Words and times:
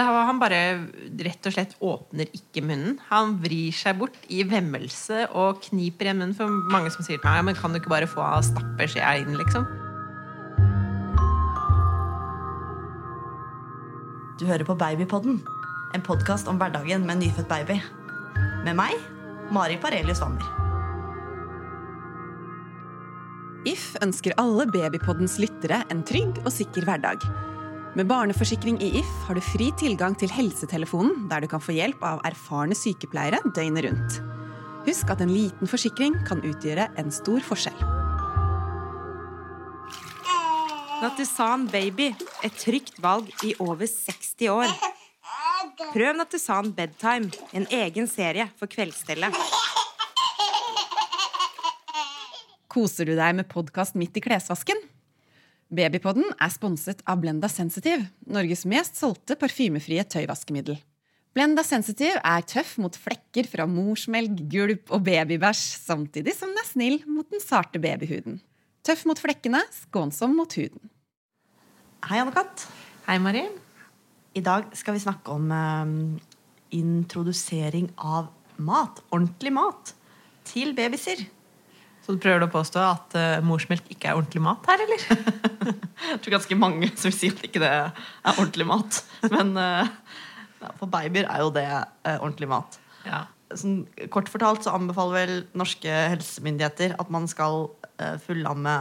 Det 0.00 0.06
har, 0.08 0.22
han 0.24 0.38
bare 0.40 0.58
rett 1.20 1.44
og 1.44 1.52
slett 1.52 1.74
åpner 1.84 2.30
ikke 2.32 2.62
munnen. 2.64 2.94
Han 3.10 3.34
vrir 3.42 3.74
seg 3.76 3.98
bort 4.00 4.14
i 4.32 4.38
vemmelse 4.48 5.26
og 5.36 5.58
kniper 5.66 6.08
igjen 6.08 6.22
munnen. 6.22 6.32
For 6.38 6.48
mange 6.72 6.88
som 6.94 7.04
sier 7.04 7.20
til 7.20 7.28
meg 7.28 7.36
ja, 7.36 7.44
men 7.44 7.58
kan 7.58 7.74
du 7.74 7.76
ikke 7.82 7.92
bare 7.92 8.08
få 8.08 8.24
stappe 8.46 8.86
skjea 8.88 9.10
inn, 9.20 9.36
liksom. 9.36 9.66
Du 14.40 14.46
hører 14.48 14.64
på 14.64 14.78
Babypodden, 14.80 15.42
en 15.92 16.06
podkast 16.08 16.48
om 16.48 16.56
hverdagen 16.56 17.04
med 17.04 17.18
en 17.18 17.22
nyfødt 17.26 17.52
baby. 17.52 17.76
Med 18.64 18.80
meg, 18.80 18.96
Mari 19.52 19.76
Parelius 19.84 20.24
Wammer. 20.24 20.48
If 23.68 23.90
ønsker 24.00 24.32
alle 24.40 24.64
Babypoddens 24.72 25.36
lyttere 25.44 25.84
en 25.92 26.00
trygg 26.08 26.40
og 26.46 26.54
sikker 26.56 26.88
hverdag. 26.88 27.28
Med 27.98 28.06
barneforsikring 28.06 28.76
i 28.82 28.88
If 29.00 29.08
har 29.26 29.34
du 29.34 29.40
fri 29.42 29.72
tilgang 29.74 30.14
til 30.14 30.30
helsetelefonen, 30.30 31.24
der 31.30 31.42
du 31.42 31.48
kan 31.50 31.62
få 31.62 31.74
hjelp 31.74 32.04
av 32.06 32.20
erfarne 32.28 32.76
sykepleiere 32.78 33.40
døgnet 33.56 33.82
rundt. 33.88 34.18
Husk 34.86 35.10
at 35.10 35.24
en 35.24 35.32
liten 35.34 35.66
forsikring 35.66 36.14
kan 36.28 36.38
utgjøre 36.46 36.86
en 37.02 37.10
stor 37.10 37.42
forskjell. 37.42 37.80
Natusan 41.00 41.66
Baby, 41.72 42.12
et 42.46 42.62
trygt 42.62 43.02
valg 43.02 43.32
i 43.42 43.56
over 43.58 43.90
60 43.90 44.46
år. 44.54 44.70
Prøv 45.90 46.14
Natusan 46.14 46.70
Bedtime, 46.76 47.32
en 47.50 47.66
egen 47.74 48.06
serie 48.06 48.46
for 48.60 48.70
kveldsstellet. 48.70 49.34
Koser 52.70 53.10
du 53.10 53.16
deg 53.18 53.34
med 53.42 53.50
podkast 53.50 53.98
midt 53.98 54.14
i 54.14 54.22
klesvasken? 54.22 54.78
Babypodden 55.70 56.32
er 56.34 56.50
sponset 56.50 57.02
av 57.06 57.20
Blenda 57.22 57.46
Sensitive, 57.50 58.08
Norges 58.26 58.64
mest 58.66 58.96
solgte 58.98 59.36
parfymefrie 59.38 60.02
tøyvaskemiddel. 60.02 60.80
Blenda 61.30 61.62
Sensitive 61.62 62.18
er 62.26 62.42
tøff 62.42 62.72
mot 62.82 62.96
flekker 62.98 63.46
fra 63.46 63.68
morsmelk, 63.70 64.40
gulp 64.50 64.90
og 64.90 65.04
babybæsj, 65.06 65.62
samtidig 65.78 66.34
som 66.34 66.50
den 66.50 66.58
er 66.58 66.66
snill 66.66 66.98
mot 67.06 67.28
den 67.30 67.42
sarte 67.44 67.78
babyhuden. 67.78 68.40
Tøff 68.82 69.04
mot 69.06 69.22
flekkene, 69.22 69.62
skånsom 69.84 70.34
mot 70.40 70.58
huden. 70.58 70.90
Hei, 72.08 72.18
Anne-Kat. 72.18 72.66
Hei, 73.06 73.20
Mari. 73.22 73.46
I 74.34 74.42
dag 74.42 74.72
skal 74.74 74.96
vi 74.96 75.04
snakke 75.04 75.36
om 75.36 75.50
eh, 75.54 75.94
introdusering 76.80 77.92
av 77.94 78.32
mat. 78.58 79.04
Ordentlig 79.14 79.54
mat. 79.54 79.94
Til 80.50 80.74
babyer. 80.74 81.28
Så 82.04 82.16
du 82.16 82.22
prøver 82.22 82.46
å 82.46 82.50
påstå 82.52 82.82
at 82.82 83.16
uh, 83.18 83.42
morsmelk 83.44 83.90
ikke 83.92 84.10
er 84.10 84.18
ordentlig 84.18 84.42
mat 84.44 84.64
her, 84.70 84.84
eller? 84.86 85.02
Jeg 86.10 86.22
tror 86.24 86.36
ganske 86.38 86.58
mange 86.58 86.88
som 86.94 87.10
vil 87.10 87.16
si 87.16 87.32
at 87.32 87.42
ikke 87.46 87.62
det 87.62 87.70
er 87.70 88.30
ordentlig 88.36 88.66
mat. 88.70 89.02
Men 89.28 89.52
uh, 89.58 89.90
ja, 90.60 90.72
for 90.80 90.88
babyer 90.90 91.28
er 91.28 91.44
jo 91.44 91.52
det 91.54 91.66
uh, 91.68 92.16
ordentlig 92.16 92.48
mat. 92.50 92.80
Ja. 93.04 93.26
Sånn, 93.50 93.82
kort 94.14 94.30
fortalt 94.30 94.64
så 94.64 94.72
anbefaler 94.76 95.16
vel 95.18 95.36
norske 95.58 95.90
helsemyndigheter 96.14 96.96
at 97.02 97.12
man 97.12 97.28
skal 97.30 97.68
uh, 97.68 98.16
fullamme 98.24 98.80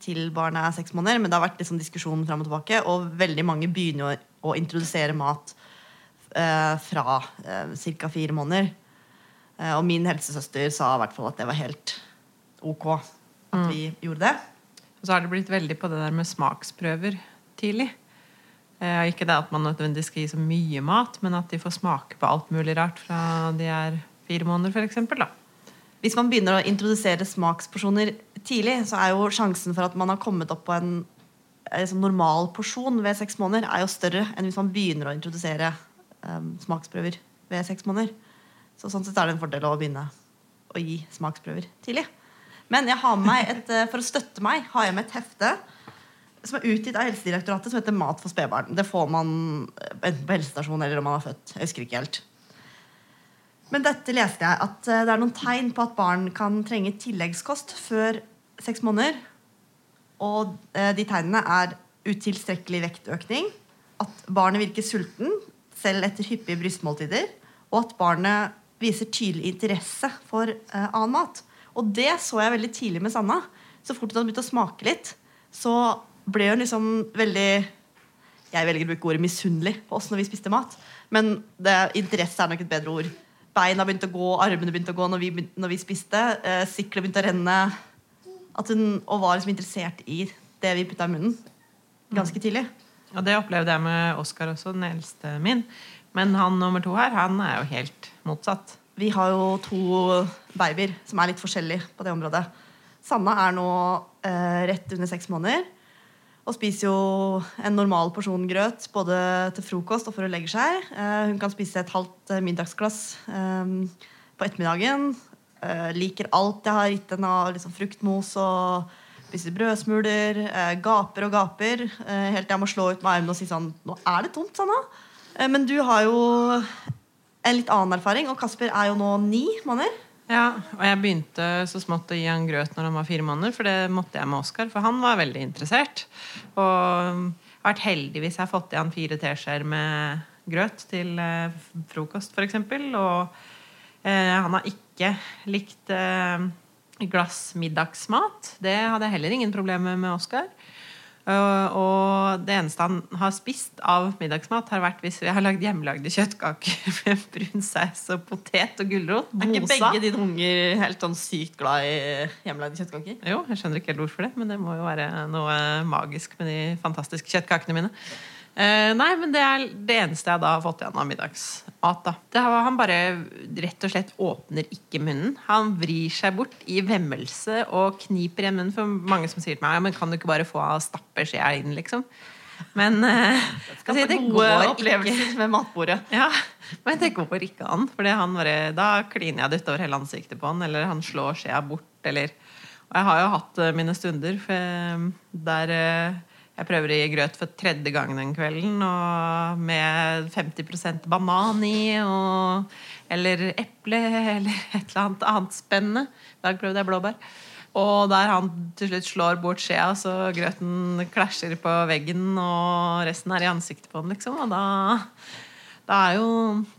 til 0.00 0.30
barnet 0.34 0.64
er 0.64 0.76
seks 0.78 0.94
måneder. 0.96 1.20
Men 1.20 1.30
det 1.30 1.38
har 1.38 1.46
vært 1.46 1.60
liksom 1.60 1.80
diskusjon 1.80 2.24
fram 2.28 2.42
og 2.42 2.48
tilbake, 2.48 2.82
og 2.88 3.10
veldig 3.20 3.46
mange 3.46 3.70
begynner 3.70 4.08
å, 4.08 4.50
å 4.50 4.56
introdusere 4.58 5.16
mat 5.16 5.54
eh, 6.34 6.76
fra 6.86 7.18
uh, 7.20 7.74
ca. 8.00 8.12
fire 8.12 8.36
måneder. 8.36 8.70
Eh, 9.58 9.74
og 9.76 9.84
min 9.86 10.08
helsesøster 10.08 10.70
sa 10.74 10.94
i 10.94 11.02
hvert 11.02 11.16
fall 11.16 11.30
at 11.30 11.40
det 11.40 11.48
var 11.50 11.58
helt 11.58 11.96
ok 12.60 12.86
at 12.94 13.66
vi 13.70 13.88
gjorde 14.02 14.28
det. 14.28 14.36
Og 15.00 15.06
så 15.06 15.14
har 15.14 15.24
det 15.24 15.32
blitt 15.32 15.50
veldig 15.50 15.76
på 15.80 15.88
det 15.90 15.98
der 16.00 16.14
med 16.14 16.28
smaksprøver 16.28 17.16
tidlig. 17.60 17.88
Eh, 18.80 19.10
ikke 19.10 19.26
det 19.28 19.36
at 19.36 19.52
man 19.52 19.64
nødvendigvis 19.68 20.08
skal 20.12 20.22
gi 20.24 20.32
så 20.32 20.40
mye 20.40 20.80
mat, 20.84 21.18
men 21.24 21.36
at 21.36 21.50
de 21.52 21.60
får 21.60 21.78
smake 21.80 22.20
på 22.20 22.28
alt 22.28 22.50
mulig 22.54 22.76
rart 22.78 23.00
fra 23.02 23.52
de 23.56 23.68
er 23.68 23.98
fire 24.28 24.46
måneder, 24.48 25.16
da. 25.18 25.28
Hvis 26.00 26.16
man 26.16 26.30
begynner 26.32 26.56
å 26.56 26.64
introdusere 26.64 27.26
smaksporsjoner 27.28 28.14
tidlig, 28.46 28.78
så 28.88 28.96
er 28.96 29.12
jo 29.12 29.28
sjansen 29.34 29.76
for 29.76 29.84
at 29.84 29.96
man 30.00 30.08
har 30.08 30.20
kommet 30.22 30.52
opp 30.52 30.64
på 30.68 30.76
en 30.76 31.02
sånn 31.68 32.00
normal 32.00 32.48
porsjon 32.56 33.02
ved 33.04 33.18
seks 33.18 33.36
måneder, 33.40 33.68
er 33.68 33.84
jo 33.84 33.90
større 33.90 34.24
enn 34.34 34.48
hvis 34.48 34.58
man 34.58 34.72
begynner 34.72 35.10
å 35.10 35.14
introdusere 35.14 35.74
um, 36.24 36.54
smaksprøver 36.62 37.18
ved 37.52 37.68
seks 37.68 37.84
måneder. 37.88 38.14
Så 38.80 38.88
sånn 38.88 39.04
sett 39.04 39.18
er 39.20 39.28
det 39.28 39.36
en 39.36 39.42
fordel 39.42 39.66
å 39.68 39.76
begynne 39.76 40.06
å 40.72 40.80
gi 40.80 41.02
smaksprøver 41.12 41.68
tidlig. 41.84 42.06
Men 42.70 42.86
jeg 42.86 43.00
har 43.02 43.18
med 43.18 43.50
et, 43.50 43.70
eh, 43.74 43.88
for 43.90 43.98
å 43.98 44.06
støtte 44.06 44.42
meg 44.44 44.68
har 44.72 44.86
jeg 44.86 44.96
med 44.96 45.08
et 45.08 45.18
hefte 45.18 45.54
som 46.46 46.56
er 46.56 46.70
utgitt 46.70 46.96
av 46.96 47.04
Helsedirektoratet, 47.04 47.68
som 47.68 47.80
heter 47.80 47.96
Mat 47.96 48.22
for 48.22 48.32
spedbarn. 48.32 48.70
Det 48.76 48.86
får 48.86 49.10
man 49.12 49.32
eh, 49.74 49.96
enten 49.98 50.26
på 50.26 50.36
helsestasjon 50.36 50.84
eller 50.86 51.00
om 51.00 51.08
man 51.10 51.18
er 51.18 51.26
født. 51.26 51.56
Jeg 51.56 51.66
husker 51.66 51.84
ikke 51.84 51.98
helt. 51.98 52.20
Men 53.70 53.84
dette 53.86 54.14
leste 54.14 54.46
jeg 54.46 54.62
at 54.66 54.90
eh, 54.90 55.02
det 55.02 55.14
er 55.14 55.22
noen 55.22 55.34
tegn 55.36 55.72
på 55.74 55.84
at 55.84 55.98
barn 55.98 56.30
kan 56.36 56.62
trenge 56.66 56.94
tilleggskost 57.02 57.74
før 57.82 58.22
seks 58.62 58.84
måneder. 58.86 59.18
Og 60.20 60.52
de 60.76 61.04
tegnene 61.08 61.40
er 61.48 61.70
utilstrekkelig 62.04 62.82
vektøkning, 62.84 63.46
at 64.04 64.18
barnet 64.28 64.60
virker 64.60 64.84
sulten 64.84 65.32
selv 65.80 66.04
etter 66.04 66.28
hyppige 66.28 66.60
brystmåltider, 66.60 67.24
og 67.72 67.78
at 67.78 67.94
barnet 67.96 68.58
viser 68.84 69.08
tydelig 69.08 69.54
interesse 69.54 70.10
for 70.28 70.52
annen 70.76 71.14
mat. 71.14 71.40
Og 71.78 71.90
det 71.96 72.12
så 72.22 72.40
jeg 72.42 72.54
veldig 72.56 72.70
tidlig 72.74 73.02
med 73.04 73.12
Sanna. 73.14 73.40
Så 73.86 73.96
fort 73.96 74.10
hun 74.12 74.20
hadde 74.20 74.30
begynt 74.30 74.42
å 74.42 74.46
smake 74.46 74.86
litt, 74.86 75.14
så 75.54 75.74
ble 76.30 76.50
hun 76.52 76.60
liksom 76.62 76.88
veldig 77.16 77.50
Jeg 78.50 78.66
velger 78.66 78.86
å 78.86 78.90
bruke 78.90 79.08
ordet 79.12 79.22
misunnelig 79.22 79.76
på 79.86 79.94
oss 79.94 80.08
når 80.10 80.20
vi 80.20 80.26
spiste 80.26 80.50
mat. 80.50 80.72
Men 81.14 81.36
det, 81.54 81.74
interesse 82.00 82.42
er 82.42 82.50
nok 82.50 82.64
et 82.64 82.70
bedre 82.72 82.94
ord. 82.98 83.10
Beina 83.54 83.84
begynte 83.86 84.08
å 84.08 84.14
gå, 84.14 84.30
armene 84.42 84.74
begynte 84.74 84.90
å 84.90 84.98
gå 84.98 85.06
når 85.06 85.22
vi, 85.22 85.28
når 85.54 85.70
vi 85.70 85.78
spiste. 85.78 86.18
Eh, 86.42 86.64
Siklet 86.66 87.04
begynte 87.04 87.22
å 87.22 87.28
renne. 87.28 87.56
At 88.58 88.72
hun, 88.74 88.98
og 89.06 89.22
var 89.22 89.38
liksom 89.38 89.52
interessert 89.54 90.02
i 90.10 90.24
det 90.62 90.74
vi 90.80 90.86
putta 90.90 91.06
i 91.06 91.14
munnen. 91.14 91.36
Ganske 92.10 92.42
tidlig. 92.42 92.64
Og 93.14 93.22
det 93.26 93.38
opplevde 93.38 93.70
jeg 93.70 93.82
med 93.86 94.18
Oskar 94.18 94.50
også, 94.50 94.74
den 94.74 94.88
eldste 94.90 95.36
min. 95.42 95.62
Men 96.18 96.34
han 96.34 96.58
nummer 96.58 96.82
to 96.82 96.98
her, 96.98 97.14
han 97.14 97.38
er 97.42 97.60
jo 97.60 97.70
helt 97.70 98.10
motsatt. 98.26 98.79
Vi 99.00 99.08
har 99.14 99.32
jo 99.32 99.44
to 99.64 99.80
babyer 100.58 100.92
som 101.08 101.20
er 101.22 101.32
litt 101.32 101.40
forskjellige 101.40 101.86
på 101.96 102.04
det 102.04 102.12
området. 102.12 102.42
Sanna 103.00 103.36
er 103.46 103.54
nå 103.56 103.68
eh, 104.28 104.64
rett 104.68 104.92
under 104.92 105.08
seks 105.08 105.30
måneder 105.32 105.64
og 106.48 106.56
spiser 106.56 106.88
jo 106.88 107.40
en 107.62 107.76
normal 107.76 108.10
porsjon 108.14 108.46
grøt 108.50 108.88
både 108.94 109.16
til 109.56 109.66
frokost 109.66 110.08
og 110.08 110.16
for 110.16 110.26
å 110.26 110.30
legge 110.30 110.50
seg. 110.52 110.86
Eh, 110.90 111.30
hun 111.30 111.38
kan 111.40 111.52
spise 111.52 111.82
et 111.82 111.92
halvt 111.92 112.34
eh, 112.34 112.42
middagsglass 112.44 113.00
eh, 113.30 113.74
på 114.36 114.46
ettermiddagen. 114.46 115.12
Eh, 115.60 115.90
liker 115.96 116.30
alt 116.36 116.66
jeg 116.66 116.78
har 116.78 116.92
gitt 116.94 117.14
henne 117.14 117.30
av 117.40 117.52
liksom 117.54 117.74
fruktmos 117.76 118.32
og 118.40 118.90
spiser 119.28 119.54
brødsmuler. 119.54 120.42
eh, 120.48 120.74
gaper 120.82 121.28
og 121.28 121.36
gaper. 121.36 121.86
helt 122.08 122.48
til 122.48 122.56
jeg 122.56 122.64
må 122.64 122.70
slå 122.72 122.90
ut 122.90 123.04
med 123.04 123.12
armene 123.14 123.36
og 123.36 123.38
si 123.38 123.48
sånn 123.48 123.70
Nå 123.86 123.96
er 124.02 124.26
det 124.26 124.34
tomt, 124.34 124.56
Sanna. 124.56 124.80
Men 125.48 125.64
du 125.64 125.78
har 125.86 126.02
jo 126.08 126.18
en 127.46 127.56
litt 127.56 127.72
annen 127.72 127.96
erfaring, 127.96 128.28
og 128.30 128.38
Kasper 128.40 128.70
er 128.70 128.90
jo 128.90 128.96
nå 129.00 129.14
ni 129.24 129.46
måneder. 129.68 129.92
Ja, 130.30 130.60
og 130.76 130.82
jeg 130.86 130.98
begynte 131.02 131.46
så 131.66 131.80
smått 131.82 132.12
å 132.14 132.18
gi 132.18 132.28
han 132.28 132.46
grøt 132.46 132.76
når 132.76 132.86
han 132.86 132.98
var 133.00 133.06
fire 133.08 133.24
måneder, 133.26 133.54
for 133.56 133.66
det 133.66 133.90
måtte 133.90 134.20
jeg 134.20 134.30
med 134.30 134.44
Oskar, 134.44 134.68
for 134.70 134.84
han 134.84 135.00
var 135.02 135.18
veldig 135.18 135.42
interessert. 135.42 136.04
Og 136.54 137.32
har 137.60 137.72
vært 137.72 137.82
heldig 137.88 138.22
hvis 138.22 138.38
jeg 138.38 138.44
har 138.44 138.52
fått 138.52 138.76
i 138.76 138.78
han 138.78 138.92
fire 138.94 139.18
teskjeer 139.20 139.66
med 139.66 140.22
grøt 140.50 140.84
til 140.90 141.18
eh, 141.20 141.56
frokost, 141.90 142.36
f.eks. 142.36 142.56
Og 142.60 143.40
eh, 144.06 144.30
han 144.36 144.54
har 144.54 144.68
ikke 144.70 145.12
likt 145.50 145.92
eh, 145.94 146.46
glass 147.10 147.42
middagsmat. 147.58 148.54
Det 148.62 148.76
hadde 148.76 149.08
jeg 149.08 149.16
heller 149.16 149.36
ingen 149.36 149.54
problemer 149.54 149.98
med 149.98 150.14
Oskar. 150.14 150.46
Uh, 151.30 151.76
og 151.78 152.42
det 152.46 152.56
eneste 152.56 152.82
han 152.82 152.96
har 153.20 153.30
spist 153.34 153.78
av 153.86 154.08
middagsmat, 154.18 154.70
har 154.72 154.82
vært 154.82 155.04
hvis 155.04 155.20
vi 155.22 155.30
har 155.30 155.44
lagd 155.44 155.62
hjemmelagde 155.62 156.10
kjøttkaker 156.10 156.88
med 157.04 157.22
brun 157.34 157.64
saus 157.64 158.02
og 158.16 158.24
potet 158.26 158.82
og 158.82 158.90
gulrot. 158.90 159.30
Er 159.38 159.52
ikke 159.52 159.70
begge 159.70 160.02
dine 160.06 160.24
unger 160.24 160.82
helt 160.82 161.06
sånn 161.06 161.14
sykt 161.18 161.54
glad 161.60 161.86
i 161.86 161.94
hjemmelagde 162.48 162.82
kjøttkaker? 162.82 163.20
Jo, 163.30 163.44
jeg 163.46 163.62
skjønner 163.62 163.82
ikke 163.82 163.92
helt 163.92 164.04
hvorfor 164.04 164.26
det, 164.26 164.32
men 164.40 164.50
det 164.50 164.58
må 164.62 164.74
jo 164.80 164.88
være 164.88 165.08
noe 165.30 165.56
magisk 165.86 166.34
med 166.40 166.50
de 166.50 166.60
fantastiske 166.82 167.30
kjøttkakene 167.30 167.78
mine. 167.78 167.94
Eh, 168.58 168.90
nei, 168.98 169.10
men 169.20 169.30
det 169.32 169.40
er 169.40 169.66
det 169.70 169.96
eneste 170.02 170.32
jeg 170.32 170.42
da 170.42 170.56
har 170.56 170.64
fått 170.64 170.82
igjen 170.82 170.98
av 170.98 171.06
middagsmat. 171.06 172.00
da. 172.04 172.14
Det 172.34 172.42
har, 172.42 172.56
han 172.66 172.78
bare 172.80 172.98
rett 173.62 173.86
og 173.86 173.92
slett 173.92 174.10
åpner 174.18 174.66
ikke 174.74 175.00
munnen. 175.02 175.36
Han 175.46 175.76
vrir 175.80 176.10
seg 176.12 176.34
bort 176.36 176.56
i 176.66 176.80
vemmelse 176.84 177.62
og 177.68 178.00
kniper 178.02 178.48
igjen 178.48 178.58
munnen. 178.58 178.74
For 178.74 178.84
mange 179.14 179.30
som 179.30 179.42
sier 179.42 179.56
til 179.56 179.64
meg 179.64 179.78
ja, 179.78 179.86
men 179.86 179.96
kan 179.96 180.10
du 180.10 180.18
ikke 180.18 180.32
bare 180.32 180.48
få 180.48 180.64
stappe 180.82 181.26
skjea 181.28 181.54
inn, 181.60 181.72
liksom. 181.78 182.04
Men 182.76 182.98
eh, 183.06 183.40
Skal 183.80 183.94
altså, 183.94 184.02
få 184.02 184.08
det 184.10 184.18
gode 184.26 184.48
går 184.50 184.72
opplevelser 184.74 185.36
med 185.40 185.52
matbordet. 185.54 186.00
Ja, 186.12 186.28
men 186.84 186.98
det 187.00 187.14
går 187.16 187.46
ikke 187.46 187.68
an. 187.70 187.86
For 187.94 188.06
da 188.76 188.90
kliner 189.12 189.46
jeg 189.46 189.54
det 189.54 189.62
utover 189.62 189.86
hele 189.86 190.00
ansiktet 190.02 190.40
på 190.40 190.50
han, 190.50 190.60
eller 190.66 190.90
han 190.90 191.00
slår 191.04 191.38
skjea 191.44 191.62
bort, 191.64 191.88
eller 192.04 192.34
Og 192.90 192.98
jeg 192.98 193.06
har 193.06 193.20
jo 193.22 193.30
hatt 193.36 193.62
eh, 193.62 193.76
mine 193.78 193.94
stunder 193.94 194.36
for, 194.42 195.08
der 195.48 195.72
eh, 195.78 196.20
Jeg 196.60 196.68
prøver 196.68 196.92
å 196.92 196.96
gi 196.98 197.12
grøt 197.14 197.38
for 197.40 197.48
tredje 197.56 197.88
gang 197.94 198.10
den 198.12 198.34
kvelden, 198.36 198.82
og 198.84 199.60
med 199.64 200.26
50 200.34 201.06
banan 201.08 201.62
i, 201.64 201.96
og, 202.04 202.74
eller 203.08 203.46
eple, 203.54 204.00
eller 204.36 204.58
et 204.76 204.82
eller 204.82 205.00
annet 205.06 205.24
annet 205.30 205.56
spennende. 205.56 206.02
I 206.36 206.44
dag 206.44 206.60
prøvde 206.60 206.82
jeg 206.82 206.88
blåbær. 206.90 207.16
Og 207.80 208.10
der 208.12 208.28
han 208.28 208.50
til 208.76 208.90
slutt 208.90 209.08
slår 209.08 209.40
bort 209.40 209.64
skjea, 209.64 209.88
så 209.96 210.12
grøten 210.36 211.00
klasjer 211.14 211.56
på 211.62 211.74
veggen, 211.88 212.34
og 212.36 213.06
resten 213.08 213.32
er 213.32 213.46
i 213.46 213.50
ansiktet 213.54 213.88
på 213.88 214.02
han, 214.02 214.12
liksom. 214.12 214.36
Og 214.44 214.52
da, 214.52 214.62
da 215.88 216.04
er 216.10 216.20
jo 216.20 216.30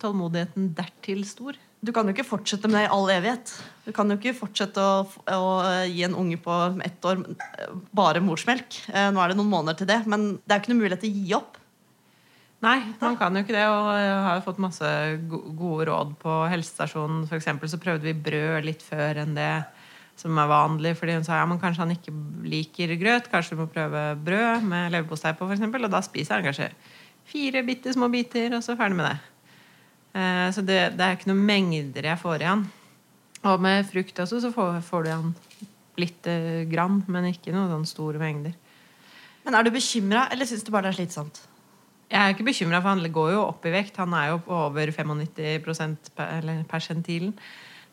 tålmodigheten 0.04 0.76
dertil 0.78 1.26
stor. 1.26 1.58
Du 1.82 1.90
kan 1.96 2.06
jo 2.06 2.14
ikke 2.14 2.28
fortsette 2.28 2.70
med 2.70 2.78
det 2.78 2.84
i 2.86 2.92
all 2.94 3.10
evighet. 3.10 3.52
Du 3.88 3.90
kan 3.96 4.10
jo 4.12 4.20
ikke 4.20 4.36
fortsette 4.38 4.82
å, 4.82 5.06
å 5.34 5.48
gi 5.90 6.04
en 6.06 6.18
unge 6.18 6.38
på 6.42 6.58
ett 6.86 7.08
år 7.10 7.24
bare 7.98 8.22
morsmelk. 8.22 8.78
Eh, 8.94 9.10
nå 9.10 9.22
er 9.24 9.32
det 9.32 9.40
noen 9.40 9.50
måneder 9.50 9.80
til 9.80 9.90
det, 9.90 10.04
men 10.06 10.36
det 10.46 10.54
er 10.54 10.62
ikke 10.62 10.76
noe 10.76 10.82
mulighet 10.84 11.02
til 11.02 11.10
å 11.10 11.24
gi 11.24 11.34
opp. 11.40 11.58
Nei, 12.62 12.78
man 13.02 13.18
kan 13.18 13.34
jo 13.34 13.42
ikke 13.42 13.56
det. 13.56 13.66
Og 13.66 13.90
jeg 13.98 14.20
har 14.28 14.38
jo 14.38 14.46
fått 14.46 14.62
masse 14.62 14.92
gode 15.58 15.88
råd 15.90 16.14
på 16.22 16.36
helsestasjonen. 16.52 17.26
For 17.30 17.42
eksempel 17.42 17.72
så 17.72 17.82
prøvde 17.82 18.06
vi 18.12 18.18
brød 18.30 18.68
litt 18.68 18.86
før 18.86 19.24
enn 19.24 19.34
det 19.34 19.50
som 20.22 20.38
er 20.38 20.52
vanlig. 20.52 20.94
Fordi 21.00 21.18
hun 21.18 21.26
sa 21.26 21.42
ja, 21.42 21.50
men 21.50 21.62
kanskje 21.62 21.82
han 21.88 21.96
ikke 21.96 22.14
liker 22.46 22.94
grøt. 23.02 23.32
Kanskje 23.34 23.58
du 23.58 23.64
må 23.64 23.70
prøve 23.74 24.12
brød 24.22 24.70
med 24.70 24.94
leverpostei 24.94 25.34
på, 25.34 25.50
f.eks. 25.50 25.66
Og 25.66 25.90
da 25.90 26.06
spiser 26.06 26.38
han 26.38 26.46
kanskje 26.52 26.70
fire 27.32 27.66
bitte 27.66 27.98
små 27.98 28.12
biter, 28.14 28.54
og 28.54 28.62
så 28.66 28.78
ferdig 28.78 29.02
med 29.02 29.10
det. 29.10 29.18
Eh, 30.12 30.48
så 30.52 30.64
det, 30.66 30.80
det, 30.98 31.06
er 31.06 31.18
ikke 31.18 31.32
noen 31.32 31.46
mengder 31.48 32.10
jeg 32.12 32.22
får 32.22 32.46
igjen. 32.46 32.66
Og 33.42 33.64
med 33.64 33.88
frukt 33.90 34.20
også 34.22 34.42
så 34.44 34.52
får, 34.54 34.82
får 34.86 35.06
du 35.06 35.12
igjen 35.12 35.32
lite 36.02 36.36
grann, 36.72 37.02
men 37.12 37.32
ikke 37.32 37.54
noen 37.54 37.72
sånn 37.72 37.88
store 37.90 38.22
mengder. 38.22 38.54
Men 39.46 39.58
er 39.58 39.66
du 39.66 39.72
bekymra, 39.74 40.28
eller 40.34 40.48
syns 40.50 40.64
du 40.66 40.72
bare 40.74 40.90
det 40.90 40.94
er 40.94 41.00
slitsomt? 41.02 41.42
Jeg 42.12 42.20
er 42.20 42.34
ikke 42.34 42.46
bekymra, 42.50 42.82
for 42.84 42.92
han 42.92 43.14
går 43.16 43.34
jo 43.34 43.44
opp 43.46 43.66
i 43.66 43.74
vekt. 43.74 44.00
Han 44.02 44.14
er 44.18 44.34
jo 44.34 44.42
på 44.44 44.56
over 44.68 44.92
95 44.92 46.12
per, 46.18 46.50
persentilen. 46.70 47.32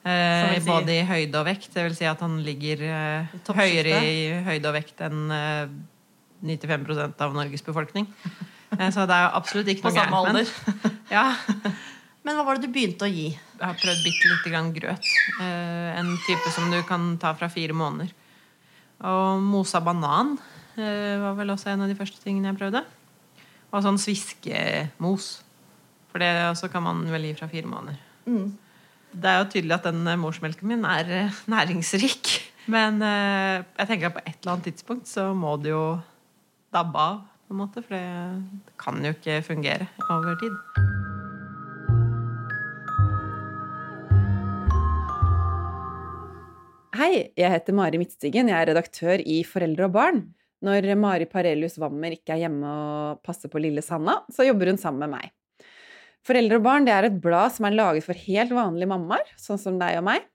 Eh, 0.09 0.59
både 0.67 0.97
i 0.97 1.05
høyde 1.07 1.39
og 1.39 1.47
vekt. 1.47 1.71
Det 1.75 1.85
vil 1.87 1.95
si 1.97 2.07
at 2.09 2.21
han 2.25 2.39
ligger 2.43 2.83
eh, 2.89 3.39
høyere 3.55 4.03
i 4.03 4.19
høyde 4.47 4.71
og 4.71 4.75
vekt 4.75 5.03
enn 5.07 5.31
eh, 5.35 5.71
95% 6.43 7.25
av 7.25 7.37
Norges 7.37 7.67
befolkning. 7.67 8.11
Eh, 8.69 8.91
så 8.93 9.07
det 9.09 9.15
er 9.17 9.23
jo 9.25 9.29
absolutt 9.39 9.69
ikke 9.73 9.89
noe 9.89 9.95
gærent. 9.97 10.11
På 10.13 10.19
samme 10.27 10.43
alder. 10.45 10.99
ja. 11.09 11.23
Men 12.27 12.37
hva 12.37 12.45
var 12.47 12.59
det 12.59 12.67
du 12.67 12.75
begynte 12.75 13.07
å 13.07 13.11
gi? 13.11 13.31
Jeg 13.31 13.63
har 13.63 13.79
prøvd 13.79 14.05
bitte 14.05 14.31
lite 14.31 14.53
grann 14.53 14.71
grøt. 14.75 15.11
Eh, 15.41 15.99
en 15.99 16.11
type 16.27 16.53
som 16.55 16.71
du 16.73 16.79
kan 16.89 17.13
ta 17.21 17.33
fra 17.39 17.49
fire 17.53 17.77
måneder. 17.77 18.11
Og 19.09 19.43
mosa 19.45 19.81
banan 19.85 20.35
eh, 20.77 21.15
var 21.23 21.37
vel 21.39 21.55
også 21.55 21.73
en 21.73 21.87
av 21.87 21.91
de 21.91 21.97
første 21.99 22.21
tingene 22.23 22.51
jeg 22.51 22.59
prøvde. 22.59 22.83
Og 23.71 23.85
sånn 23.85 24.01
sviskemos. 24.03 25.31
For 26.11 26.25
det 26.25 26.33
også 26.49 26.71
kan 26.73 26.87
man 26.87 27.05
vel 27.13 27.29
gi 27.29 27.37
fra 27.39 27.51
fire 27.51 27.71
måneder. 27.71 28.03
Mm. 28.29 28.51
Det 29.09 29.31
er 29.31 29.41
jo 29.41 29.51
tydelig 29.55 29.79
at 29.79 29.89
den 29.89 30.05
eh, 30.05 30.21
morsmelken 30.21 30.69
min 30.69 30.87
er 30.89 31.31
næringsrik. 31.55 32.35
Men 32.69 33.01
jeg 33.01 33.89
tenker 33.89 34.11
at 34.11 34.17
på 34.19 34.25
et 34.27 34.35
eller 34.43 34.53
annet 34.53 34.67
tidspunkt 34.69 35.09
så 35.09 35.31
må 35.33 35.55
det 35.57 35.73
jo 35.73 35.97
dabbe 36.69 37.01
av. 37.01 37.23
på 37.49 37.57
en 37.57 37.63
måte, 37.63 37.81
For 37.81 37.97
det 37.97 38.69
kan 38.77 39.01
jo 39.01 39.17
ikke 39.17 39.41
fungere 39.47 39.89
over 40.11 40.37
tid. 40.37 40.98
Hei, 46.99 47.29
jeg 47.39 47.53
heter 47.53 47.77
Mari 47.79 47.99
Midtstigen. 48.01 48.49
Jeg 48.51 48.59
er 48.59 48.73
redaktør 48.73 49.21
i 49.23 49.37
Foreldre 49.47 49.87
og 49.87 49.93
barn. 49.95 50.17
Når 50.67 50.83
Mari 50.99 51.29
Parelius 51.31 51.77
Wammer 51.79 52.17
ikke 52.17 52.33
er 52.35 52.41
hjemme 52.41 52.67
og 52.67 53.21
passer 53.23 53.53
på 53.53 53.61
lille 53.63 53.85
Sanna, 53.87 54.17
så 54.35 54.43
jobber 54.43 54.73
hun 54.73 54.81
sammen 54.83 55.05
med 55.05 55.13
meg. 55.13 55.69
Foreldre 56.27 56.59
og 56.59 56.65
barn 56.65 56.89
er 56.91 57.07
et 57.07 57.21
blad 57.23 57.55
som 57.55 57.69
er 57.69 57.77
laget 57.77 58.03
for 58.03 58.19
helt 58.19 58.51
vanlige 58.57 58.91
mammaer, 58.91 59.31
sånn 59.39 59.61
som 59.63 59.79
deg 59.79 60.01
og 60.01 60.09
meg. 60.09 60.27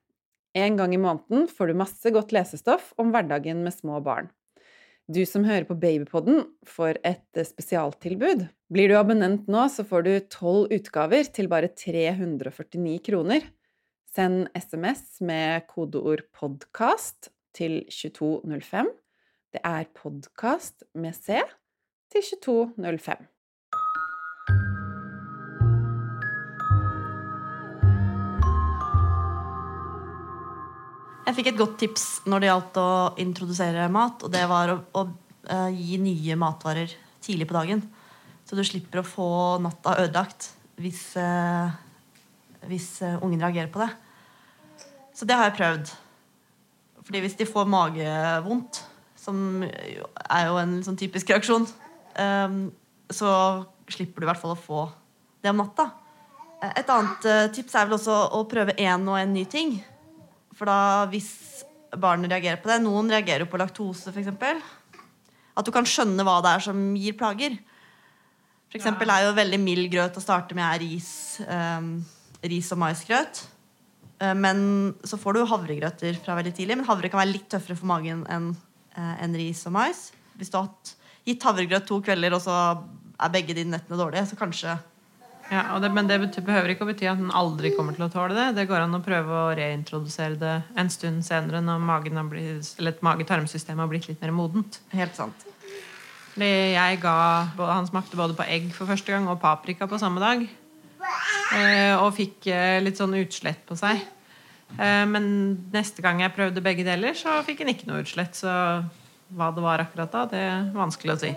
En 0.56 0.80
gang 0.80 0.96
i 0.96 1.02
måneden 1.04 1.50
får 1.52 1.74
du 1.74 1.82
masse 1.82 2.14
godt 2.16 2.32
lesestoff 2.32 2.94
om 2.96 3.12
hverdagen 3.12 3.60
med 3.66 3.76
små 3.76 4.00
barn. 4.06 4.32
Du 5.12 5.20
som 5.28 5.44
hører 5.44 5.68
på 5.68 5.76
Babypodden, 5.76 6.46
får 6.64 7.02
et 7.04 7.44
spesialtilbud. 7.50 8.48
Blir 8.72 8.88
du 8.88 8.96
abonnent 9.02 9.52
nå, 9.52 9.66
så 9.68 9.84
får 9.84 10.08
du 10.08 10.14
tolv 10.32 10.72
utgaver 10.72 11.28
til 11.28 11.52
bare 11.52 11.74
349 11.76 13.04
kroner. 13.10 13.52
Send 14.14 14.52
SMS 14.54 15.22
med 15.26 15.64
kodeord 15.66 16.22
'podkast' 16.30 17.32
til 17.58 17.80
2205. 17.90 18.86
Det 19.54 19.62
er 19.64 19.86
'podkast' 19.90 20.86
med 20.94 21.14
C 21.18 21.42
til 22.14 22.22
2205. 22.22 23.18
Jeg 31.26 31.36
fikk 31.36 31.48
et 31.48 31.58
godt 31.58 31.80
tips 31.80 32.06
når 32.30 32.40
det 32.40 32.52
gjaldt 32.52 32.78
å 32.78 32.88
introdusere 33.18 33.90
mat. 33.90 34.22
Og 34.22 34.30
det 34.30 34.46
var 34.46 34.76
å, 34.76 34.78
å 34.94 35.08
uh, 35.10 35.74
gi 35.74 35.98
nye 35.98 36.38
matvarer 36.38 36.94
tidlig 37.18 37.50
på 37.50 37.58
dagen. 37.58 37.82
Så 38.46 38.54
du 38.54 38.62
slipper 38.62 39.02
å 39.02 39.08
få 39.10 39.58
natta 39.58 39.98
ødelagt 40.06 40.52
hvis, 40.78 41.18
uh, 41.18 41.74
hvis 42.70 43.00
uh, 43.02 43.18
ungen 43.26 43.42
reagerer 43.42 43.74
på 43.74 43.82
det. 43.82 44.03
Så 45.14 45.28
det 45.30 45.38
har 45.38 45.50
jeg 45.50 45.58
prøvd. 45.60 45.94
Fordi 47.04 47.22
hvis 47.24 47.38
de 47.40 47.48
får 47.48 47.70
magevondt, 47.70 48.82
som 49.20 49.64
er 49.64 50.48
jo 50.48 50.60
en 50.60 50.78
sånn 50.86 51.00
typisk 51.00 51.32
reaksjon, 51.32 51.68
um, 52.20 52.62
så 53.12 53.30
slipper 53.92 54.24
du 54.24 54.28
i 54.28 54.32
hvert 54.32 54.42
fall 54.42 54.56
å 54.56 54.60
få 54.60 54.86
det 55.44 55.52
om 55.52 55.60
natta. 55.60 55.90
Et 56.64 56.88
annet 56.88 57.28
uh, 57.28 57.48
tips 57.54 57.76
er 57.76 57.90
vel 57.90 57.98
også 57.98 58.16
å 58.38 58.44
prøve 58.50 58.76
én 58.80 59.04
og 59.04 59.20
en 59.20 59.36
ny 59.36 59.44
ting. 59.52 59.76
For 60.56 60.70
da 60.70 61.06
hvis 61.12 61.32
barnet 62.00 62.32
reagerer 62.32 62.62
på 62.62 62.72
det 62.72 62.80
Noen 62.82 63.12
reagerer 63.12 63.50
på 63.50 63.60
laktose, 63.60 64.14
f.eks. 64.14 64.32
At 65.54 65.68
du 65.68 65.72
kan 65.76 65.88
skjønne 65.88 66.26
hva 66.26 66.40
det 66.44 66.56
er 66.56 66.66
som 66.66 66.80
gir 66.98 67.18
plager. 67.20 67.60
For 68.72 68.80
eksempel 68.80 69.12
er 69.14 69.28
jo 69.28 69.38
veldig 69.38 69.60
mild 69.62 69.92
grøt 69.94 70.16
å 70.18 70.24
starte 70.24 70.56
med 70.58 70.66
er 70.66 70.82
ris, 70.82 71.12
um, 71.46 72.00
ris 72.42 72.72
og 72.74 72.80
maisgrøt. 72.82 73.44
Eh, 74.24 74.36
men 74.36 74.94
så 75.04 75.20
får 75.20 75.38
du 75.38 75.44
havregrøter 75.50 76.18
fra 76.24 76.38
veldig 76.40 76.56
tidlig. 76.56 76.80
Men 76.80 76.88
havre 76.90 77.12
kan 77.12 77.24
være 77.24 77.34
litt 77.34 77.50
tøffere 77.52 77.78
for 77.80 77.90
magen 77.92 78.24
enn 78.32 78.54
eh, 78.96 79.14
en 79.26 79.38
ris 79.38 79.66
og 79.70 79.76
mais. 79.76 80.08
Hvis 80.40 80.54
du 80.54 80.60
har 80.62 80.72
gitt 81.28 81.46
havregrøt 81.48 81.88
to 81.90 82.00
kvelder, 82.04 82.36
og 82.36 82.44
så 82.44 82.58
er 82.74 83.34
begge 83.34 83.56
dine 83.58 83.78
nettene 83.78 84.00
dårlige, 84.00 84.28
så 84.32 84.40
kanskje 84.40 84.80
ja, 85.52 85.76
det, 85.78 85.90
Men 85.92 86.08
det 86.08 86.18
behøver 86.40 86.72
ikke 86.72 86.86
å 86.86 86.88
bety 86.88 87.06
at 87.12 87.20
den 87.20 87.34
aldri 87.36 87.74
kommer 87.76 87.94
til 87.94 88.06
å 88.06 88.10
tåle 88.10 88.34
det. 88.34 88.46
Det 88.56 88.64
går 88.70 88.86
an 88.86 88.96
å 88.96 89.02
prøve 89.04 89.42
å 89.42 89.52
reintrodusere 89.58 90.40
det 90.40 90.54
en 90.80 90.90
stund 90.90 91.26
senere 91.28 91.60
når 91.62 91.84
magen 91.84 92.18
har 92.18 92.30
blitt, 92.32 92.72
eller 92.80 92.96
mage-tarmsystemet 93.04 93.84
har 93.84 93.92
blitt 93.92 94.08
litt 94.08 94.24
mer 94.24 94.32
modent. 94.34 94.80
Helt 94.96 95.20
sant. 95.20 95.46
Jeg 96.40 96.98
ga, 97.04 97.18
Han 97.60 97.92
smakte 97.92 98.18
både 98.18 98.34
på 98.40 98.48
egg 98.50 98.72
for 98.74 98.90
første 98.90 99.14
gang 99.14 99.28
og 99.30 99.42
paprika 99.44 99.86
på 99.86 100.00
samme 100.02 100.24
dag. 100.24 100.48
Eh, 101.60 101.94
og 102.00 102.16
fikk 102.16 102.48
litt 102.82 102.98
sånn 102.98 103.20
utslett 103.20 103.68
på 103.68 103.78
seg. 103.78 104.02
Eh, 104.74 105.06
men 105.10 105.26
neste 105.74 106.04
gang 106.06 106.22
jeg 106.24 106.34
prøvde 106.36 106.64
begge 106.66 106.86
deler, 106.88 107.18
så 107.18 107.42
fikk 107.46 107.64
en 107.64 107.74
ikke 107.74 107.90
noe 107.90 108.04
utslett. 108.04 108.38
Så 108.38 108.52
hva 109.34 109.50
det 109.54 109.64
var 109.66 109.82
akkurat 109.84 110.14
da, 110.14 110.28
det 110.30 110.44
er 110.46 110.70
vanskelig 110.76 111.16
å 111.16 111.22
si. 111.24 111.34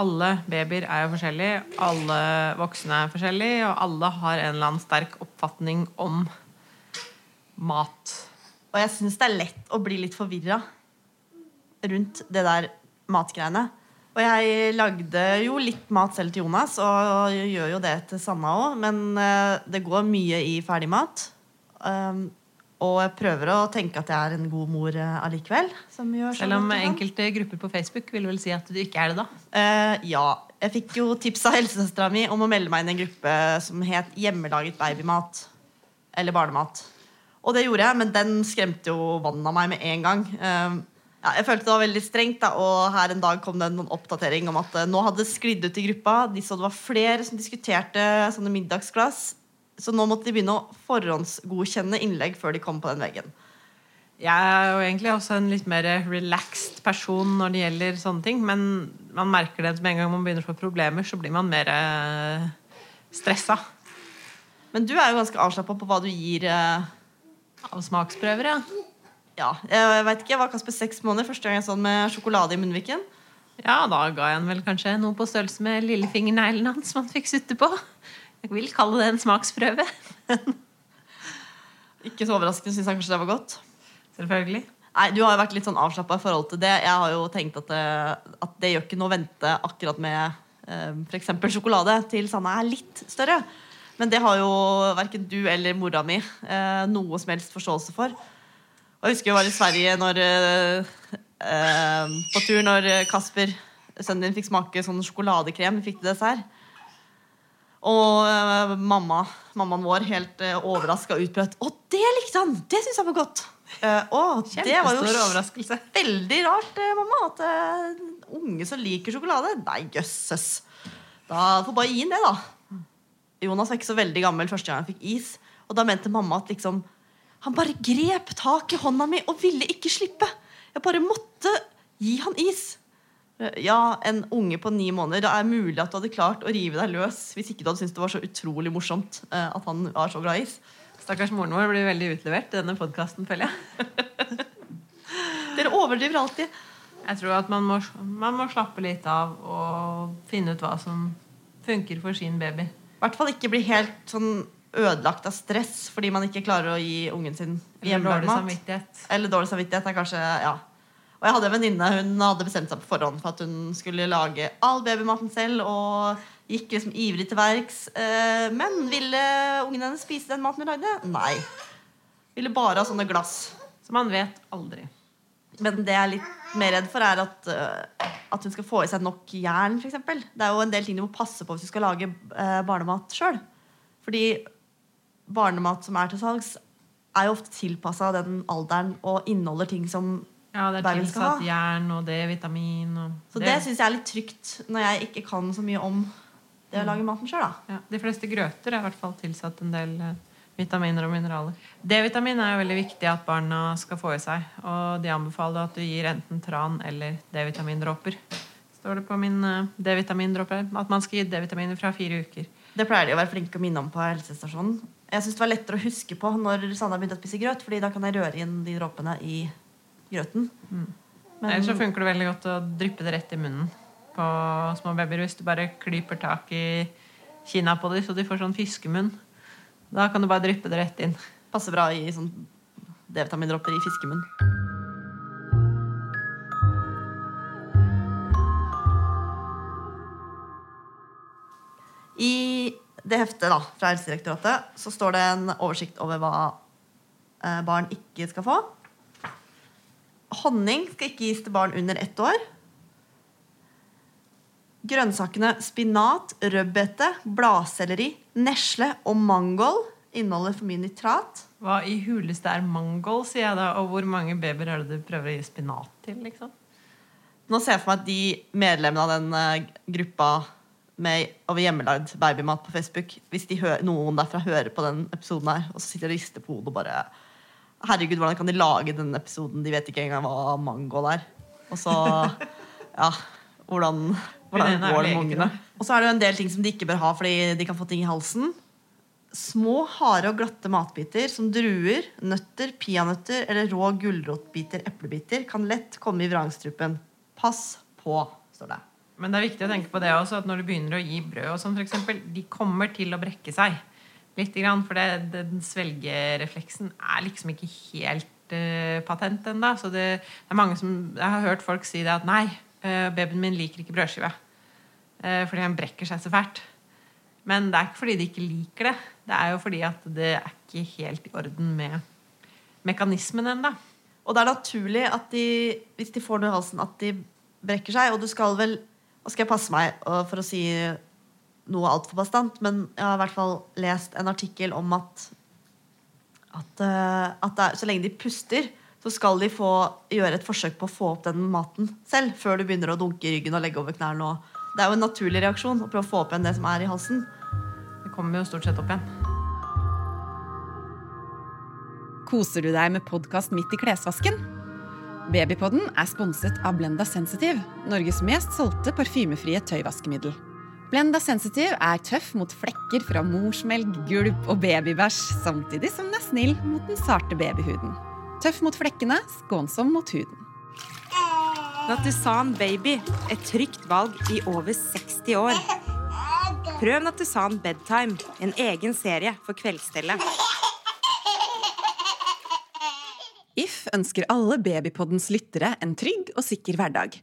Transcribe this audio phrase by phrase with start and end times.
[0.00, 2.20] Alle babyer er jo forskjellige, alle
[2.58, 6.24] voksne er forskjellige, og alle har en eller annen sterk oppfatning om
[7.54, 8.14] mat.
[8.74, 10.58] Og jeg syns det er lett å bli litt forvirra
[11.84, 12.68] rundt det der
[13.12, 13.68] matgreiene.
[14.14, 18.52] Og jeg lagde jo litt mat selv til Jonas, og gjør jo det til Sanna
[18.60, 18.76] òg.
[18.82, 21.28] Men uh, det går mye i ferdigmat.
[21.82, 22.28] Um,
[22.84, 25.70] og jeg prøver å tenke at jeg er en god mor uh, allikevel.
[25.90, 29.26] Selv om enkelte grupper på Facebook vil vel si at du ikke er det, da?
[29.54, 30.26] Uh, ja.
[30.64, 33.36] Jeg fikk jo tips av helsesøstera mi om å melde meg inn i en gruppe
[33.66, 35.44] som het Hjemmelaget babymat.
[36.16, 36.84] Eller barnemat.
[37.44, 40.26] Og det gjorde jeg, men den skremte jo vannet av meg med en gang.
[40.40, 40.80] Uh,
[41.24, 43.86] ja, jeg følte det var veldig strengt, da, og her en dag kom det en
[43.92, 46.16] oppdatering om at uh, nå hadde det sklidd ut i gruppa.
[46.32, 48.04] De så det var flere som diskuterte
[48.36, 49.32] sånne middagsglass.
[49.80, 53.32] Så nå måtte de begynne å forhåndsgodkjenne innlegg før de kom på den veggen.
[54.22, 58.42] Jeg er jo egentlig også en litt mer relaxed person når det gjelder sånne ting.
[58.46, 58.60] Men
[59.16, 61.70] man merker det med en gang man begynner å få problemer, så blir man mer
[61.72, 62.46] eh,
[63.14, 63.58] stressa.
[64.74, 66.86] Men du er jo ganske avslappa på hva du gir eh,
[67.64, 68.58] Av smaksprøver, ja.
[69.40, 72.12] Ja, jeg vet ikke, jeg var Kasper seks måneder første gang jeg så han med
[72.14, 73.00] sjokolade i munnviken.
[73.62, 77.10] Ja, da ga jeg han vel kanskje noe på størrelse med lillefingerneglen hans som han
[77.10, 77.70] fikk sutte på.
[78.44, 79.84] Jeg vil kalle det en smaksprøve.
[82.08, 83.54] Ikke så overraskende syns jeg kanskje det var godt.
[84.18, 84.60] Selvfølgelig.
[84.94, 86.74] Nei, Du har jo vært litt sånn avslappa i forhold til det.
[86.84, 87.84] Jeg har jo tenkt at det,
[88.44, 90.18] at det gjør ikke noe å vente akkurat med
[90.68, 91.32] eh, f.eks.
[91.54, 93.38] sjokolade til Sanne er litt større.
[93.96, 94.50] Men det har jo
[94.98, 98.12] verken du eller mora mi eh, noe som helst forståelse for.
[98.12, 100.92] Og jeg husker jeg var i Sverige når, eh,
[101.48, 103.56] eh, på tur når Kasper,
[103.96, 105.80] sønnen din, fikk smake sånn sjokoladekrem.
[105.88, 106.44] Fikk til dessert.
[107.84, 109.24] Og eh, mamma,
[109.58, 112.54] mammaen vår helt uh, overraska utbrøt Å, det likte han!
[112.70, 113.42] Det syns jeg var godt.
[113.82, 114.22] Uh, å,
[114.54, 115.76] det var jo overraskelse.
[115.92, 117.18] veldig rart, eh, mamma.
[117.28, 120.62] At uh, unge som liker sjokolade Nei, jøsses.
[121.28, 122.80] Da får bare gi inn det, da.
[123.44, 125.34] Jonas var ikke så veldig gammel første gang han fikk is.
[125.68, 126.82] Og da mente mamma at liksom
[127.44, 130.28] Han bare grep tak i hånda mi og ville ikke slippe.
[130.72, 131.52] Jeg bare måtte
[132.00, 132.78] gi han is.
[133.58, 135.24] Ja, en unge på ni måneder.
[135.26, 137.80] Det er mulig at du hadde klart å rive deg løs hvis ikke du hadde
[137.82, 140.60] syntes det var så utrolig morsomt eh, at han var så glad i is.
[141.02, 143.88] Stakkars moren vår blir veldig utlevert i denne podkasten, føler jeg.
[145.58, 146.62] Dere overdriver alltid.
[147.04, 151.10] Jeg tror at man må, man må slappe litt av og finne ut hva som
[151.66, 152.64] funker for sin baby.
[152.70, 156.78] I hvert fall ikke bli helt sånn ødelagt av stress fordi man ikke klarer å
[156.80, 158.40] gi ungen sin Eller hjemmelagd dårlig mat.
[158.40, 159.02] samvittighet.
[159.18, 160.54] Eller dårlig samvittighet er kanskje, ja.
[161.24, 164.04] Og jeg hadde en venninne hun hadde bestemt seg på forhånd for at hun skulle
[164.12, 165.62] lage all babymaten selv.
[165.64, 166.18] Og
[166.52, 167.78] gikk liksom ivrig til verks.
[167.96, 169.22] Eh, men ville
[169.64, 170.90] ungen hennes spise den maten hun lagde?
[171.08, 171.32] Nei.
[172.36, 173.54] Ville bare ha sånne glass.
[173.80, 174.84] Så man vet aldri.
[175.64, 178.82] Men det jeg er litt mer redd for, er at, øh, at hun skal få
[178.84, 179.80] i seg nok jern.
[179.80, 180.20] For eksempel.
[180.34, 182.60] det er jo en del ting du må passe på hvis du skal lage øh,
[182.68, 183.40] barnemat sjøl.
[184.04, 184.26] Fordi
[185.24, 186.52] barnemat som er til salgs,
[187.16, 190.18] er jo ofte tilpassa den alderen og inneholder ting som
[190.54, 192.94] Ja, det er tilsatt jern og D-vitamin
[193.32, 196.04] Så det, syns jeg er litt trygt når jeg ikke kan så mye om
[196.70, 197.42] det å lage maten sjøl.
[197.70, 200.14] ja, De fleste grøter er i hvert fall tilsatt en del eh,
[200.58, 201.54] vitaminer og mineraler.
[201.82, 204.42] D-vitamin er jo veldig viktig at barna skal få i seg.
[204.62, 208.18] Og de anbefaler at du gir enten tran eller D-vitamindråper.
[208.78, 212.46] Står det på min eh, D-vitamindråpe at man skal gi D-vitaminer fra fire uker.
[212.74, 214.80] Det pleier de å være flinke å minne om på helsestasjonen.
[215.14, 217.78] Jeg synes det var lettere å huske på når Sanna begynte å spise grøt, Fordi
[217.82, 219.44] da kan jeg røre inn de dråpene i
[220.14, 220.48] grøten.
[220.70, 223.68] Men, Ellers så funker det veldig godt å dryppe det rett i munnen
[224.14, 224.26] på
[224.80, 225.24] små babyer.
[225.24, 226.64] Hvis du bare klyper tak i
[227.48, 229.12] kinna på dem så de får sånn fiskemunn.
[229.94, 231.16] Da kan du bare dryppe det rett inn.
[231.52, 232.30] passer bra i sånn
[233.14, 234.24] D-vitamindråper i fiskemunn.
[242.18, 242.34] I
[243.04, 246.34] det heftet da, fra Helsedirektoratet så står det en oversikt over hva
[247.44, 248.56] eh, barn ikke skal få.
[250.44, 252.36] Honning skal ikke gis til barn under ett år.
[254.84, 261.46] Grønnsakene spinat, rødbete, bladselleri, nesle og mangold inneholder for mye nitrat.
[261.64, 263.70] Hva i huleste er mangold, sier jeg da.
[263.80, 266.20] Og hvor mange babyer er det du prøver å gi spinat til?
[266.26, 266.52] liksom?
[267.50, 268.20] Nå ser jeg for meg at de
[268.60, 270.28] medlemmene av den eh, gruppa
[271.04, 275.64] med over hjemmelagd babymat på Facebook, hvis de noen derfra hører på den episoden her,
[275.72, 276.98] og så sitter de og rister på hodet og bare
[277.88, 279.64] Herregud, hvordan kan de lage denne episoden?
[279.64, 281.24] De vet ikke engang hva mangold er.
[281.72, 281.94] Og så
[282.94, 283.10] Ja,
[283.66, 284.12] hvordan,
[284.52, 285.48] hvordan går det med ungene?
[285.78, 287.66] Og så er det jo en del ting som de ikke bør ha fordi de
[287.66, 288.52] kan få ting i halsen.
[289.34, 295.98] Små, harde og glatte matbiter som druer, nøtter, peanøtter eller rå gulrotbiter, eplebiter, kan lett
[296.02, 297.00] komme i vrangstrupen.
[297.40, 298.20] Pass på,
[298.54, 298.78] står det.
[299.18, 301.18] Men det er viktig å tenke på det også, at når du begynner å gi
[301.22, 303.74] brød, og sånn eksempel, de kommer til å brekke seg.
[304.34, 309.74] Litt, grann, for det, den svelgerefleksen er liksom ikke helt uh, patent ennå.
[309.78, 312.48] Så det, det er mange som Jeg har hørt folk si det at nei,
[312.82, 314.32] uh, babyen min liker ikke brødskive.
[315.22, 316.62] Uh, fordi han brekker seg så fælt.
[317.46, 318.96] Men det er ikke fordi de ikke liker det.
[319.28, 321.98] Det er jo fordi at det er ikke helt i orden med
[322.88, 323.70] mekanismen ennå.
[324.24, 325.46] Og det er naturlig at de,
[325.96, 327.12] hvis de får noe i halsen, at de
[327.64, 328.14] brekker seg.
[328.14, 328.78] Og du skal vel
[329.24, 330.58] Nå skal jeg passe meg for å si
[331.72, 335.30] noe altfor bastant, men jeg har i hvert fall lest en artikkel om at
[336.54, 338.68] at, eh, at det er, så lenge de puster,
[339.02, 339.70] så skal de få
[340.14, 343.28] gjøre et forsøk på å få opp den maten selv, før du begynner å dunke
[343.28, 344.36] i ryggen og legge over knærne.
[344.74, 346.86] Det er jo en naturlig reaksjon å prøve å få opp igjen det som er
[346.86, 347.20] i halsen.
[348.06, 349.04] Det kommer jo stort sett opp igjen.
[352.30, 354.40] Koser du deg med podkast midt i klesvasken?
[355.34, 360.34] Babypodden er sponset av Blenda Sensitive, Norges mest solgte parfymefrie tøyvaskemiddel.
[360.92, 366.24] Blenda Sensitive er tøff mot flekker fra morsmelk, gulp og babybæsj, samtidig som den er
[366.24, 367.94] snill mot den sarte babyhuden.
[368.44, 370.40] Tøff mot flekkene, skånsom mot huden.
[371.88, 372.98] Nattusan Baby,
[373.32, 375.58] et trygt valg i over 60 år.
[376.80, 380.20] Prøv Nattusan Bedtime, en egen serie for kveldsstellet.
[383.56, 387.20] If ønsker alle Babypoddens lyttere en trygg og sikker hverdag.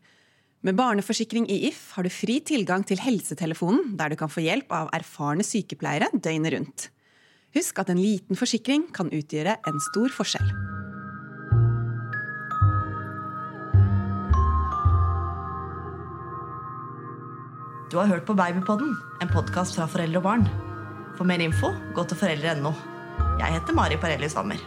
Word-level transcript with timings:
Med 0.62 0.78
barneforsikring 0.78 1.48
i 1.50 1.56
If 1.72 1.96
har 1.96 2.06
du 2.06 2.12
fri 2.14 2.36
tilgang 2.46 2.84
til 2.86 3.00
helsetelefonen, 3.02 3.96
der 3.98 4.14
du 4.14 4.16
kan 4.18 4.30
få 4.30 4.44
hjelp 4.46 4.70
av 4.78 4.92
erfarne 4.94 5.42
sykepleiere 5.42 6.12
døgnet 6.14 6.54
rundt. 6.54 6.84
Husk 7.58 7.80
at 7.82 7.90
en 7.90 7.98
liten 7.98 8.38
forsikring 8.38 8.84
kan 8.94 9.10
utgjøre 9.10 9.56
en 9.58 9.82
stor 9.90 10.14
forskjell. 10.14 10.52
Du 17.90 17.98
har 17.98 18.08
hørt 18.14 18.30
på 18.30 18.38
Babypodden, 18.38 18.94
en 19.26 19.34
podkast 19.34 19.76
fra 19.80 19.90
foreldre 19.90 20.22
og 20.22 20.28
barn. 20.30 20.46
For 21.18 21.26
mer 21.26 21.42
info, 21.42 21.74
gå 21.98 22.06
til 22.06 22.22
foreldre.no. 22.22 22.76
Jeg 23.42 23.58
heter 23.58 23.76
Mari 23.76 23.98
Parelli 23.98 24.30
Stammer. 24.30 24.62